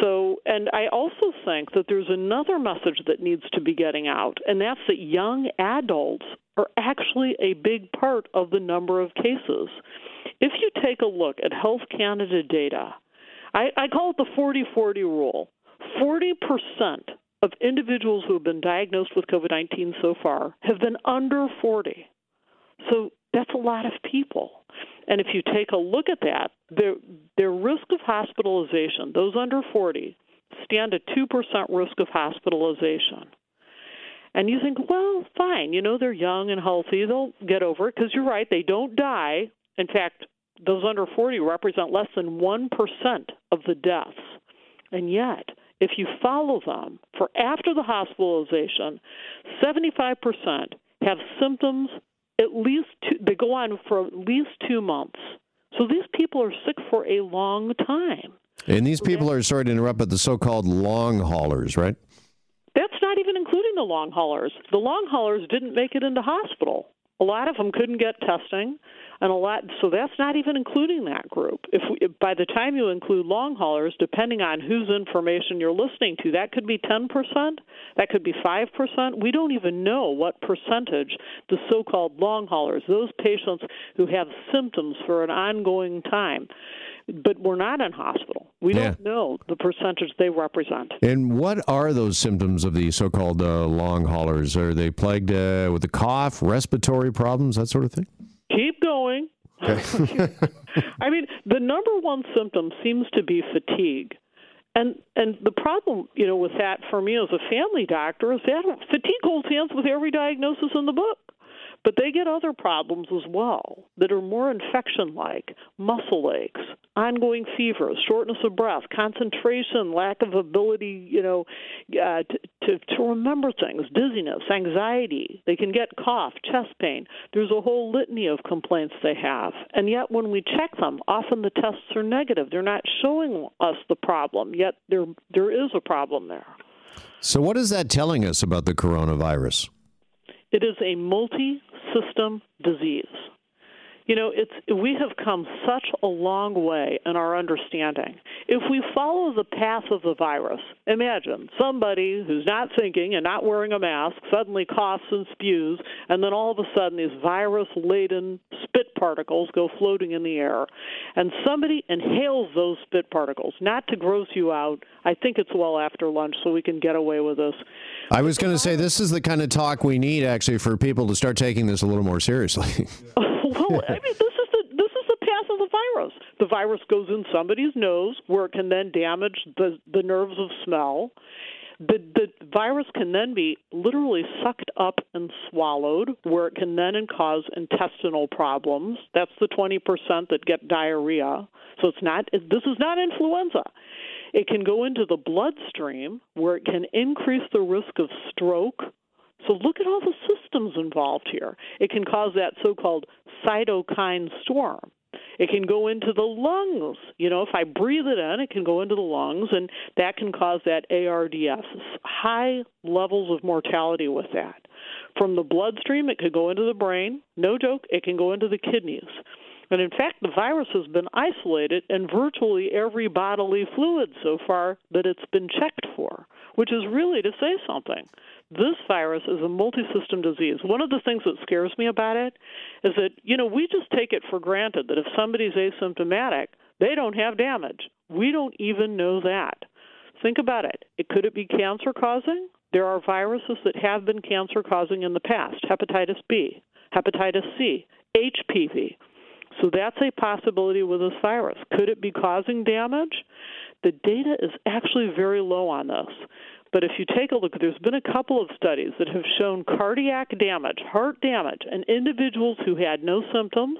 So, 0.00 0.36
and 0.46 0.70
I 0.72 0.86
also 0.92 1.32
think 1.44 1.72
that 1.72 1.86
there's 1.88 2.06
another 2.08 2.60
message 2.60 3.02
that 3.08 3.18
needs 3.18 3.42
to 3.54 3.60
be 3.60 3.74
getting 3.74 4.06
out, 4.06 4.38
and 4.46 4.60
that's 4.60 4.78
that 4.86 5.00
young 5.00 5.50
adults 5.58 6.26
are 6.56 6.68
actually 6.76 7.34
a 7.40 7.54
big 7.54 7.90
part 7.90 8.28
of 8.32 8.50
the 8.50 8.60
number 8.60 9.00
of 9.00 9.12
cases. 9.14 9.68
If 10.40 10.52
you 10.60 10.70
take 10.84 11.00
a 11.02 11.06
look 11.06 11.38
at 11.44 11.52
Health 11.52 11.82
Canada 11.90 12.44
data, 12.44 12.94
I, 13.52 13.70
I 13.76 13.88
call 13.88 14.10
it 14.10 14.18
the 14.18 14.26
40 14.36 14.66
40 14.72 15.02
rule. 15.02 15.50
40% 16.00 16.30
of 17.42 17.52
individuals 17.60 18.24
who 18.26 18.34
have 18.34 18.44
been 18.44 18.60
diagnosed 18.60 19.12
with 19.16 19.26
COVID 19.26 19.50
19 19.50 19.94
so 20.02 20.14
far 20.22 20.54
have 20.62 20.78
been 20.78 20.96
under 21.04 21.46
40. 21.62 22.06
So 22.90 23.10
that's 23.32 23.50
a 23.54 23.58
lot 23.58 23.86
of 23.86 23.92
people. 24.10 24.50
And 25.06 25.20
if 25.20 25.28
you 25.32 25.42
take 25.42 25.72
a 25.72 25.76
look 25.76 26.08
at 26.08 26.20
that, 26.22 26.52
their, 26.70 26.94
their 27.36 27.50
risk 27.50 27.84
of 27.90 28.00
hospitalization, 28.00 29.12
those 29.14 29.34
under 29.36 29.60
40, 29.72 30.16
stand 30.64 30.94
a 30.94 31.00
2% 31.00 31.26
risk 31.68 31.98
of 31.98 32.08
hospitalization. 32.08 33.24
And 34.34 34.48
you 34.48 34.58
think, 34.62 34.78
well, 34.88 35.24
fine, 35.36 35.72
you 35.72 35.82
know, 35.82 35.98
they're 35.98 36.12
young 36.12 36.50
and 36.50 36.60
healthy, 36.60 37.04
they'll 37.04 37.32
get 37.46 37.62
over 37.62 37.88
it, 37.88 37.96
because 37.96 38.12
you're 38.14 38.24
right, 38.24 38.46
they 38.48 38.62
don't 38.62 38.94
die. 38.94 39.50
In 39.76 39.88
fact, 39.88 40.24
those 40.64 40.84
under 40.88 41.06
40 41.16 41.40
represent 41.40 41.90
less 41.90 42.06
than 42.14 42.38
1% 42.38 42.68
of 43.50 43.60
the 43.66 43.74
deaths. 43.74 44.10
And 44.92 45.12
yet, 45.12 45.48
if 45.80 45.92
you 45.96 46.06
follow 46.22 46.60
them 46.64 46.98
for 47.16 47.30
after 47.36 47.74
the 47.74 47.82
hospitalization, 47.82 49.00
75% 49.62 50.74
have 51.02 51.18
symptoms 51.40 51.88
at 52.40 52.54
least 52.54 52.88
two, 53.02 53.16
they 53.20 53.34
go 53.34 53.52
on 53.52 53.78
for 53.86 54.06
at 54.06 54.14
least 54.14 54.50
two 54.66 54.80
months. 54.80 55.18
So 55.78 55.86
these 55.86 56.04
people 56.14 56.42
are 56.42 56.52
sick 56.66 56.76
for 56.88 57.06
a 57.06 57.20
long 57.20 57.74
time. 57.86 58.32
And 58.66 58.86
these 58.86 59.00
people 59.00 59.30
are, 59.30 59.42
sorry 59.42 59.64
to 59.66 59.70
interrupt, 59.70 59.98
but 59.98 60.10
the 60.10 60.18
so 60.18 60.36
called 60.36 60.66
long 60.66 61.18
haulers, 61.18 61.76
right? 61.76 61.96
That's 62.74 62.92
not 63.02 63.18
even 63.18 63.36
including 63.36 63.72
the 63.76 63.82
long 63.82 64.10
haulers. 64.10 64.52
The 64.70 64.78
long 64.78 65.06
haulers 65.10 65.46
didn't 65.50 65.74
make 65.74 65.94
it 65.94 66.02
into 66.02 66.22
hospital. 66.22 66.88
A 67.20 67.24
lot 67.24 67.48
of 67.48 67.56
them 67.56 67.72
couldn't 67.72 67.98
get 67.98 68.14
testing 68.20 68.78
and 69.20 69.30
a 69.30 69.34
lot. 69.34 69.64
So 69.80 69.90
that's 69.90 70.12
not 70.18 70.36
even 70.36 70.56
including 70.56 71.04
that 71.04 71.28
group. 71.28 71.60
If, 71.72 71.82
we, 71.90 71.98
if 72.00 72.18
by 72.20 72.34
the 72.34 72.46
time 72.46 72.76
you 72.76 72.88
include 72.88 73.26
long 73.26 73.54
haulers, 73.54 73.94
depending 73.98 74.40
on 74.40 74.60
whose 74.60 74.88
information 74.88 75.60
you're 75.60 75.72
listening 75.72 76.16
to, 76.22 76.32
that 76.32 76.52
could 76.52 76.66
be 76.66 76.78
10%, 76.78 77.08
that 77.96 78.08
could 78.08 78.22
be 78.24 78.32
5%. 78.44 79.22
We 79.22 79.30
don't 79.30 79.52
even 79.52 79.84
know 79.84 80.10
what 80.10 80.40
percentage 80.40 81.16
the 81.50 81.56
so-called 81.70 82.18
long 82.18 82.46
haulers, 82.46 82.82
those 82.88 83.10
patients 83.22 83.62
who 83.96 84.06
have 84.06 84.26
symptoms 84.52 84.96
for 85.06 85.22
an 85.22 85.30
ongoing 85.30 86.00
time, 86.02 86.48
but 87.22 87.38
we're 87.40 87.56
not 87.56 87.80
in 87.80 87.92
hospital. 87.92 88.46
We 88.62 88.74
Yeah. 88.74 88.84
don't 88.84 89.04
know 89.04 89.38
the 89.48 89.56
percentage 89.56 90.12
they 90.18 90.30
represent. 90.30 90.92
And 91.02 91.38
what 91.38 91.58
are 91.68 91.92
those 91.92 92.16
symptoms 92.18 92.64
of 92.64 92.72
the 92.74 92.90
so-called 92.90 93.42
uh, 93.42 93.66
long 93.66 94.04
haulers? 94.06 94.56
Are 94.56 94.72
they 94.72 94.90
plagued 94.90 95.30
uh, 95.30 95.70
with 95.72 95.84
a 95.84 95.88
cough, 95.88 96.40
respiratory 96.42 97.12
problems, 97.12 97.56
that 97.56 97.66
sort 97.68 97.84
of 97.84 97.92
thing? 97.92 98.06
Keep 98.54 98.80
going. 98.82 98.99
I 101.00 101.10
mean, 101.10 101.26
the 101.46 101.60
number 101.60 101.98
one 102.00 102.22
symptom 102.34 102.70
seems 102.82 103.06
to 103.14 103.22
be 103.22 103.42
fatigue. 103.52 104.14
And 104.74 104.96
and 105.16 105.36
the 105.42 105.50
problem, 105.50 106.08
you 106.14 106.26
know, 106.26 106.36
with 106.36 106.52
that 106.58 106.80
for 106.90 107.02
me 107.02 107.16
as 107.16 107.28
a 107.32 107.50
family 107.50 107.86
doctor 107.86 108.32
is 108.32 108.40
that 108.46 108.62
fatigue 108.88 109.24
holds 109.24 109.48
hands 109.48 109.70
with 109.74 109.86
every 109.86 110.10
diagnosis 110.10 110.70
in 110.74 110.86
the 110.86 110.92
book. 110.92 111.18
But 111.82 111.94
they 111.96 112.10
get 112.12 112.26
other 112.26 112.52
problems 112.52 113.08
as 113.10 113.26
well 113.26 113.84
that 113.96 114.12
are 114.12 114.20
more 114.20 114.50
infection 114.50 115.14
like 115.14 115.56
muscle 115.78 116.30
aches, 116.36 116.60
ongoing 116.94 117.46
fever, 117.56 117.92
shortness 118.06 118.36
of 118.44 118.54
breath, 118.54 118.82
concentration, 118.94 119.94
lack 119.94 120.18
of 120.20 120.34
ability, 120.34 121.08
you 121.10 121.22
know, 121.22 121.46
uh, 121.92 122.22
to, 122.22 122.38
to, 122.64 122.96
to 122.96 123.02
remember 123.02 123.50
things, 123.52 123.86
dizziness, 123.94 124.42
anxiety. 124.52 125.42
They 125.46 125.56
can 125.56 125.72
get 125.72 125.88
cough, 125.98 126.34
chest 126.44 126.78
pain. 126.80 127.06
There's 127.32 127.50
a 127.50 127.62
whole 127.62 127.90
litany 127.90 128.26
of 128.26 128.40
complaints 128.46 128.94
they 129.02 129.14
have. 129.14 129.54
And 129.72 129.88
yet, 129.88 130.10
when 130.10 130.30
we 130.30 130.42
check 130.42 130.76
them, 130.78 131.00
often 131.08 131.40
the 131.40 131.50
tests 131.50 131.96
are 131.96 132.02
negative. 132.02 132.48
They're 132.50 132.60
not 132.60 132.82
showing 133.00 133.48
us 133.58 133.76
the 133.88 133.96
problem, 133.96 134.54
yet 134.54 134.74
there, 134.90 135.06
there 135.32 135.50
is 135.50 135.70
a 135.74 135.80
problem 135.80 136.28
there. 136.28 136.46
So, 137.22 137.40
what 137.40 137.56
is 137.56 137.70
that 137.70 137.88
telling 137.88 138.24
us 138.24 138.42
about 138.42 138.66
the 138.66 138.74
coronavirus? 138.74 139.70
It 140.52 140.64
is 140.64 140.76
a 140.84 140.96
multi 140.96 141.62
system 141.94 142.42
disease. 142.62 143.04
You 144.10 144.16
know, 144.16 144.32
it's 144.34 144.50
we 144.66 144.96
have 144.98 145.16
come 145.24 145.46
such 145.64 145.86
a 146.02 146.06
long 146.08 146.52
way 146.66 146.98
in 147.06 147.14
our 147.14 147.38
understanding. 147.38 148.16
If 148.48 148.60
we 148.68 148.82
follow 148.92 149.32
the 149.32 149.44
path 149.44 149.84
of 149.92 150.02
the 150.02 150.16
virus, 150.18 150.58
imagine 150.88 151.48
somebody 151.56 152.24
who's 152.26 152.44
not 152.44 152.70
thinking 152.76 153.14
and 153.14 153.22
not 153.22 153.44
wearing 153.44 153.70
a 153.70 153.78
mask 153.78 154.16
suddenly 154.28 154.64
coughs 154.64 155.04
and 155.12 155.28
spews, 155.30 155.80
and 156.08 156.24
then 156.24 156.32
all 156.32 156.50
of 156.50 156.58
a 156.58 156.64
sudden 156.74 156.98
these 156.98 157.16
virus-laden 157.22 158.40
spit 158.64 158.92
particles 158.98 159.48
go 159.54 159.68
floating 159.78 160.10
in 160.10 160.24
the 160.24 160.38
air, 160.38 160.66
and 161.14 161.30
somebody 161.46 161.84
inhales 161.88 162.48
those 162.56 162.78
spit 162.82 163.08
particles. 163.12 163.54
Not 163.60 163.86
to 163.90 163.96
gross 163.96 164.26
you 164.34 164.50
out, 164.50 164.82
I 165.04 165.14
think 165.14 165.38
it's 165.38 165.54
well 165.54 165.78
after 165.78 166.08
lunch, 166.08 166.34
so 166.42 166.50
we 166.50 166.62
can 166.62 166.80
get 166.80 166.96
away 166.96 167.20
with 167.20 167.36
this. 167.36 167.54
I 168.10 168.22
was 168.22 168.38
going 168.38 168.52
to 168.52 168.58
say 168.58 168.74
this 168.74 168.98
is 168.98 169.10
the 169.10 169.20
kind 169.20 169.40
of 169.40 169.50
talk 169.50 169.84
we 169.84 170.00
need 170.00 170.24
actually 170.24 170.58
for 170.58 170.76
people 170.76 171.06
to 171.06 171.14
start 171.14 171.36
taking 171.36 171.66
this 171.66 171.82
a 171.82 171.86
little 171.86 172.02
more 172.02 172.18
seriously. 172.18 172.88
well, 173.50 173.82
I 173.88 173.92
mean, 173.92 174.00
this 174.18 174.34
is 174.42 174.48
the 174.52 174.62
this 174.76 174.90
is 174.90 175.06
the 175.08 175.16
path 175.20 175.50
of 175.50 175.58
the 175.58 175.68
virus. 175.70 176.12
The 176.38 176.46
virus 176.46 176.80
goes 176.88 177.08
in 177.08 177.24
somebody's 177.32 177.72
nose, 177.74 178.16
where 178.26 178.46
it 178.46 178.52
can 178.52 178.68
then 178.68 178.90
damage 178.92 179.38
the 179.56 179.78
the 179.92 180.02
nerves 180.02 180.34
of 180.38 180.48
smell. 180.64 181.10
The 181.80 181.98
the 182.14 182.26
virus 182.52 182.86
can 182.94 183.12
then 183.12 183.32
be 183.34 183.56
literally 183.72 184.22
sucked 184.42 184.70
up 184.76 185.00
and 185.14 185.32
swallowed, 185.48 186.10
where 186.24 186.46
it 186.46 186.54
can 186.54 186.76
then 186.76 186.94
cause 187.06 187.44
intestinal 187.56 188.28
problems. 188.28 188.98
That's 189.14 189.32
the 189.40 189.48
twenty 189.48 189.78
percent 189.78 190.28
that 190.30 190.44
get 190.44 190.68
diarrhea. 190.68 191.48
So 191.80 191.88
it's 191.88 192.02
not. 192.02 192.28
This 192.32 192.62
is 192.66 192.76
not 192.78 192.98
influenza. 192.98 193.64
It 194.32 194.46
can 194.46 194.62
go 194.62 194.84
into 194.84 195.06
the 195.08 195.16
bloodstream, 195.16 196.20
where 196.34 196.56
it 196.56 196.64
can 196.64 196.84
increase 196.92 197.42
the 197.52 197.60
risk 197.60 197.98
of 197.98 198.08
stroke. 198.30 198.80
So 199.46 199.54
look 199.54 199.80
at 199.80 199.86
all 199.86 200.00
the 200.00 200.12
systems 200.28 200.74
involved 200.76 201.28
here. 201.32 201.56
It 201.80 201.90
can 201.90 202.04
cause 202.04 202.32
that 202.34 202.52
so-called 202.62 203.06
cytokine 203.46 204.28
storm. 204.42 204.90
It 205.38 205.48
can 205.48 205.62
go 205.62 205.88
into 205.88 206.12
the 206.12 206.22
lungs. 206.22 206.98
You 207.16 207.30
know, 207.30 207.42
if 207.42 207.48
I 207.54 207.64
breathe 207.64 208.06
it 208.06 208.18
in, 208.18 208.40
it 208.40 208.50
can 208.50 208.62
go 208.62 208.82
into 208.82 208.94
the 208.94 209.00
lungs, 209.00 209.48
and 209.52 209.70
that 209.96 210.16
can 210.16 210.32
cause 210.32 210.60
that 210.66 210.84
ARDS. 210.90 211.66
High 212.04 212.62
levels 212.84 213.34
of 213.34 213.42
mortality 213.42 214.06
with 214.06 214.26
that. 214.34 214.66
From 215.16 215.36
the 215.36 215.42
bloodstream, 215.42 216.10
it 216.10 216.18
could 216.18 216.32
go 216.32 216.50
into 216.50 216.64
the 216.66 216.74
brain. 216.74 217.22
No 217.36 217.58
joke, 217.58 217.84
it 217.90 218.02
can 218.02 218.16
go 218.16 218.32
into 218.32 218.48
the 218.48 218.58
kidneys. 218.58 219.08
And 219.70 219.80
in 219.80 219.90
fact, 219.90 220.16
the 220.20 220.32
virus 220.34 220.68
has 220.74 220.86
been 220.88 221.06
isolated 221.14 221.84
in 221.88 222.08
virtually 222.08 222.70
every 222.72 223.08
bodily 223.08 223.64
fluid 223.74 224.10
so 224.22 224.38
far 224.46 224.78
that 224.90 225.06
it's 225.06 225.24
been 225.32 225.48
checked 225.48 225.86
for, 225.94 226.26
which 226.56 226.72
is 226.72 226.82
really 226.90 227.22
to 227.22 227.30
say 227.40 227.54
something. 227.66 228.08
This 228.50 228.74
virus 228.88 229.22
is 229.28 229.40
a 229.44 229.48
multi 229.48 229.82
system 229.96 230.22
disease. 230.22 230.58
One 230.64 230.80
of 230.80 230.90
the 230.90 231.00
things 231.04 231.22
that 231.24 231.36
scares 231.42 231.72
me 231.78 231.86
about 231.86 232.16
it 232.16 232.36
is 232.82 232.92
that, 232.96 233.10
you 233.22 233.36
know, 233.36 233.46
we 233.46 233.68
just 233.70 233.90
take 233.96 234.12
it 234.12 234.24
for 234.28 234.40
granted 234.40 234.88
that 234.88 234.98
if 234.98 235.06
somebody's 235.16 235.52
asymptomatic, 235.52 236.48
they 236.80 236.94
don't 236.96 237.14
have 237.14 237.38
damage. 237.38 237.88
We 238.08 238.32
don't 238.32 238.54
even 238.58 238.96
know 238.96 239.20
that. 239.20 239.58
Think 240.22 240.38
about 240.38 240.64
it. 240.64 240.84
it 240.98 241.08
could 241.08 241.24
it 241.24 241.34
be 241.34 241.46
cancer 241.46 241.92
causing? 241.92 242.48
There 242.72 242.86
are 242.86 243.00
viruses 243.04 243.56
that 243.64 243.76
have 243.76 244.04
been 244.04 244.20
cancer 244.20 244.62
causing 244.62 245.02
in 245.02 245.14
the 245.14 245.20
past 245.20 245.64
hepatitis 245.68 246.20
B, 246.28 246.62
hepatitis 246.94 247.46
C, 247.56 247.86
HPV. 248.16 248.96
So 249.60 249.70
that's 249.72 249.96
a 250.00 250.10
possibility 250.20 250.82
with 250.82 251.00
this 251.00 251.12
virus. 251.22 251.58
Could 251.76 251.88
it 251.88 252.00
be 252.00 252.12
causing 252.12 252.64
damage? 252.64 253.24
The 253.82 253.92
data 253.92 254.36
is 254.40 254.50
actually 254.66 255.12
very 255.16 255.40
low 255.40 255.68
on 255.68 255.88
this. 255.88 256.06
But 256.72 256.84
if 256.84 256.92
you 256.98 257.04
take 257.04 257.32
a 257.32 257.36
look, 257.36 257.52
there's 257.58 257.78
been 257.78 257.94
a 257.94 258.12
couple 258.12 258.40
of 258.40 258.48
studies 258.54 258.92
that 258.98 259.08
have 259.08 259.24
shown 259.38 259.64
cardiac 259.64 260.38
damage, 260.38 260.78
heart 260.86 261.20
damage, 261.20 261.62
in 261.70 261.82
individuals 261.84 262.58
who 262.64 262.76
had 262.76 263.02
no 263.02 263.22
symptoms. 263.32 263.78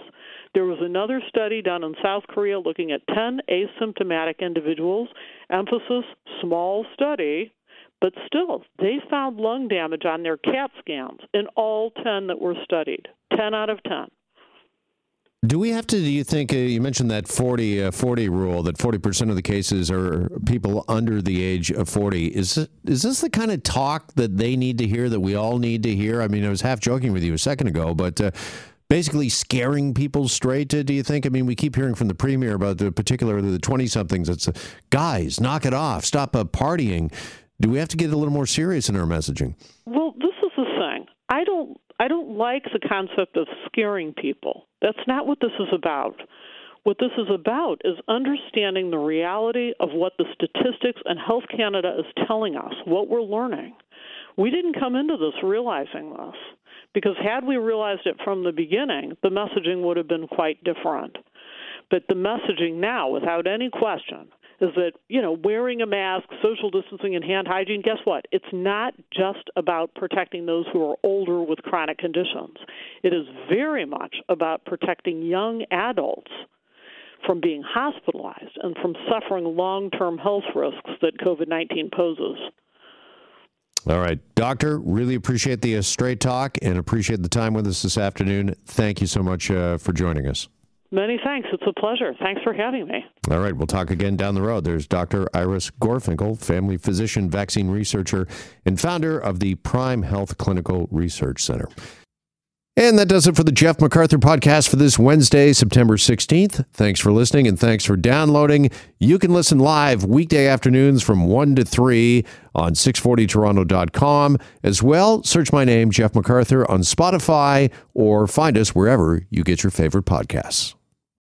There 0.55 0.65
was 0.65 0.79
another 0.81 1.23
study 1.29 1.63
done 1.63 1.85
in 1.85 1.95
South 2.03 2.25
Korea 2.29 2.59
looking 2.59 2.91
at 2.91 3.07
10 3.15 3.41
asymptomatic 3.49 4.41
individuals. 4.41 5.09
Emphasis, 5.51 6.05
small 6.41 6.85
study, 6.95 7.53
but 8.01 8.15
still, 8.27 8.65
they 8.79 8.97
found 9.09 9.37
lung 9.37 9.69
damage 9.69 10.05
on 10.05 10.23
their 10.23 10.39
CAT 10.39 10.71
scans 10.81 11.21
in 11.35 11.47
all 11.55 11.91
10 12.03 12.27
that 12.29 12.41
were 12.41 12.57
studied. 12.65 13.07
10 13.37 13.55
out 13.55 13.71
of 13.71 13.83
10. 13.85 14.09
Do 15.47 15.59
we 15.59 15.71
have 15.71 15.87
to, 15.87 15.97
do 15.97 16.03
you 16.03 16.23
think, 16.23 16.53
uh, 16.53 16.57
you 16.57 16.83
mentioned 16.83 17.11
that 17.11 17.27
40, 17.27 17.85
uh, 17.85 17.91
40 17.93 18.29
rule, 18.29 18.63
that 18.65 18.77
40% 18.77 19.31
of 19.31 19.37
the 19.37 19.43
cases 19.43 19.91
are 19.91 20.29
people 20.45 20.85
under 20.87 21.23
the 21.23 21.43
age 21.43 21.71
of 21.71 21.89
40. 21.89 22.27
Is, 22.27 22.59
it, 22.59 22.71
is 22.85 23.01
this 23.01 23.23
the 23.23 23.31
kind 23.31 23.51
of 23.51 23.63
talk 23.63 24.13
that 24.17 24.37
they 24.37 24.55
need 24.55 24.77
to 24.79 24.87
hear, 24.87 25.09
that 25.09 25.21
we 25.21 25.35
all 25.35 25.59
need 25.59 25.83
to 25.85 25.97
hear? 25.97 26.21
I 26.21 26.29
mean, 26.29 26.45
I 26.45 26.51
was 26.51 26.61
half 26.61 26.79
joking 26.79 27.15
with 27.15 27.23
you 27.23 27.33
a 27.33 27.39
second 27.39 27.69
ago, 27.69 27.95
but 27.95 28.21
uh, 28.21 28.33
basically 28.91 29.31
scaring 29.31 29.95
people 29.95 30.29
straight, 30.29 30.75
uh, 30.75 30.83
do 30.83 30.93
you 30.93 31.03
think? 31.03 31.25
I 31.25 31.31
mean, 31.31 31.47
we 31.47 31.55
keep 31.55 31.75
hearing 31.75 31.95
from 31.95 32.09
the 32.09 32.15
premier 32.15 32.55
about 32.55 32.77
the 32.77 32.93
particularly 32.93 33.51
the 33.51 33.59
20 33.59 33.87
somethings. 33.87 34.29
It's 34.29 34.47
uh, 34.47 34.53
guys, 34.91 35.41
knock 35.41 35.65
it 35.65 35.73
off, 35.73 36.05
stop 36.05 36.37
uh, 36.37 36.45
partying. 36.45 37.11
Do 37.63 37.71
we 37.71 37.79
have 37.79 37.89
to 37.89 37.97
get 37.97 38.13
a 38.13 38.17
little 38.17 38.35
more 38.35 38.47
serious 38.47 38.91
in 38.91 38.97
our 38.97 39.07
messaging? 39.07 39.55
Well, 39.87 40.13
this 40.19 40.35
is 40.43 40.51
the 40.55 40.65
thing. 40.65 41.07
I 41.31 41.45
don't 41.45 41.81
I 42.01 42.09
don't 42.09 42.39
like 42.39 42.65
the 42.73 42.89
concept 42.89 43.37
of 43.37 43.47
scaring 43.67 44.15
people. 44.15 44.67
That's 44.81 45.07
not 45.07 45.27
what 45.27 45.39
this 45.41 45.53
is 45.61 45.69
about. 45.71 46.17
What 46.85 46.97
this 46.99 47.11
is 47.19 47.27
about 47.31 47.83
is 47.85 47.99
understanding 48.09 48.91
the 48.91 48.97
reality 48.97 49.75
of 49.81 49.91
what 49.93 50.15
the 50.17 50.25
statistics 50.33 51.03
and 51.05 51.19
Health 51.21 51.45
Canada 51.55 51.95
is 51.99 52.25
telling 52.27 52.57
us, 52.57 52.73
what 52.87 53.11
we're 53.11 53.21
learning. 53.21 53.75
We 54.39 54.51
didn't 54.51 54.81
come 54.81 54.97
into 54.97 55.19
this 55.19 55.35
realizing 55.43 56.09
this, 56.09 56.37
because 56.95 57.17
had 57.23 57.45
we 57.45 57.57
realized 57.57 58.07
it 58.07 58.17
from 58.25 58.45
the 58.45 58.53
beginning, 58.53 59.19
the 59.23 59.29
messaging 59.29 59.83
would 59.83 59.99
have 59.99 60.09
been 60.09 60.27
quite 60.27 60.65
different. 60.65 61.19
But 61.91 62.05
the 62.09 62.15
messaging 62.15 62.77
now, 62.77 63.11
without 63.11 63.47
any 63.47 63.69
question, 63.69 64.29
is 64.61 64.71
that, 64.77 64.93
you 65.09 65.23
know, 65.23 65.33
wearing 65.43 65.81
a 65.81 65.87
mask, 65.87 66.27
social 66.43 66.71
distancing, 66.71 67.17
and 67.17 67.25
hand 67.25 67.49
hygiene, 67.49 67.83
guess 67.83 67.99
what? 68.05 68.27
It's 68.31 68.45
not 68.53 68.95
just 69.13 69.49
about 69.57 69.95
protecting 69.95 70.47
those 70.47 70.67
who 70.73 70.91
are 70.91 70.97
older 71.03 71.43
with 71.43 71.61
chronic 71.61 71.99
conditions. 71.99 72.57
It 73.03 73.15
is 73.15 73.27
very 73.49 73.87
much 73.87 74.17
about 74.29 74.65
protecting 74.67 75.23
young 75.23 75.65
adults 75.71 76.31
from 77.27 77.41
being 77.41 77.63
hospitalized 77.67 78.59
and 78.63 78.77
from 78.81 78.95
suffering 79.11 79.45
long 79.45 79.91
term 79.91 80.19
health 80.19 80.45
risks 80.55 80.91
that 81.03 81.19
COVID 81.19 81.49
19 81.49 81.91
poses. 81.95 82.39
All 83.89 83.99
right. 83.99 84.19
Doctor, 84.35 84.79
really 84.79 85.15
appreciate 85.15 85.63
the 85.63 85.79
uh, 85.79 85.83
straight 85.83 86.21
talk 86.21 86.59
and 86.61 86.77
appreciate 86.77 87.23
the 87.23 87.31
time 87.31 87.55
with 87.55 87.67
us 87.67 87.81
this 87.81 87.97
afternoon. 87.97 88.55
Thank 88.67 89.01
you 89.01 89.07
so 89.07 89.23
much 89.23 89.51
uh, 89.51 89.79
for 89.79 89.95
joining 89.95 90.27
us. 90.27 90.49
Many 90.93 91.21
thanks. 91.23 91.49
It's 91.53 91.63
a 91.67 91.73
pleasure. 91.79 92.15
Thanks 92.21 92.43
for 92.43 92.53
having 92.53 92.89
me. 92.89 93.05
All 93.31 93.39
right. 93.39 93.55
We'll 93.55 93.69
talk 93.69 93.91
again 93.91 94.17
down 94.17 94.35
the 94.35 94.43
road. 94.43 94.65
There's 94.65 94.89
Dr. 94.89 95.29
Iris 95.33 95.71
Gorfinkel, 95.71 96.39
family 96.39 96.77
physician, 96.77 97.31
vaccine 97.31 97.71
researcher, 97.71 98.27
and 98.65 98.81
founder 98.81 99.19
of 99.19 99.39
the 99.39 99.55
Prime 99.57 100.03
Health 100.03 100.37
Clinical 100.39 100.89
Research 100.91 101.45
Center. 101.45 101.69
And 102.77 102.99
that 102.99 103.09
does 103.09 103.27
it 103.27 103.37
for 103.37 103.45
the 103.45 103.53
Jeff 103.53 103.81
MacArthur 103.81 104.19
podcast 104.19 104.69
for 104.69 104.77
this 104.77 104.99
Wednesday, 104.99 105.53
September 105.53 105.97
16th. 105.97 106.65
Thanks 106.73 106.99
for 106.99 107.13
listening 107.13 107.47
and 107.47 107.59
thanks 107.59 107.85
for 107.85 107.97
downloading. 107.97 108.71
You 108.99 109.19
can 109.19 109.35
listen 109.35 109.59
live 109.59 110.05
weekday 110.05 110.47
afternoons 110.47 111.03
from 111.03 111.27
1 111.27 111.57
to 111.57 111.65
3 111.65 112.25
on 112.55 112.73
640toronto.com. 112.73 114.39
As 114.63 114.83
well, 114.83 115.23
search 115.25 115.53
my 115.53 115.65
name, 115.65 115.91
Jeff 115.91 116.15
MacArthur, 116.15 116.69
on 116.71 116.81
Spotify 116.81 117.71
or 117.93 118.27
find 118.27 118.57
us 118.57 118.75
wherever 118.75 119.27
you 119.31 119.45
get 119.45 119.63
your 119.63 119.71
favorite 119.71 120.07
podcasts. 120.07 120.75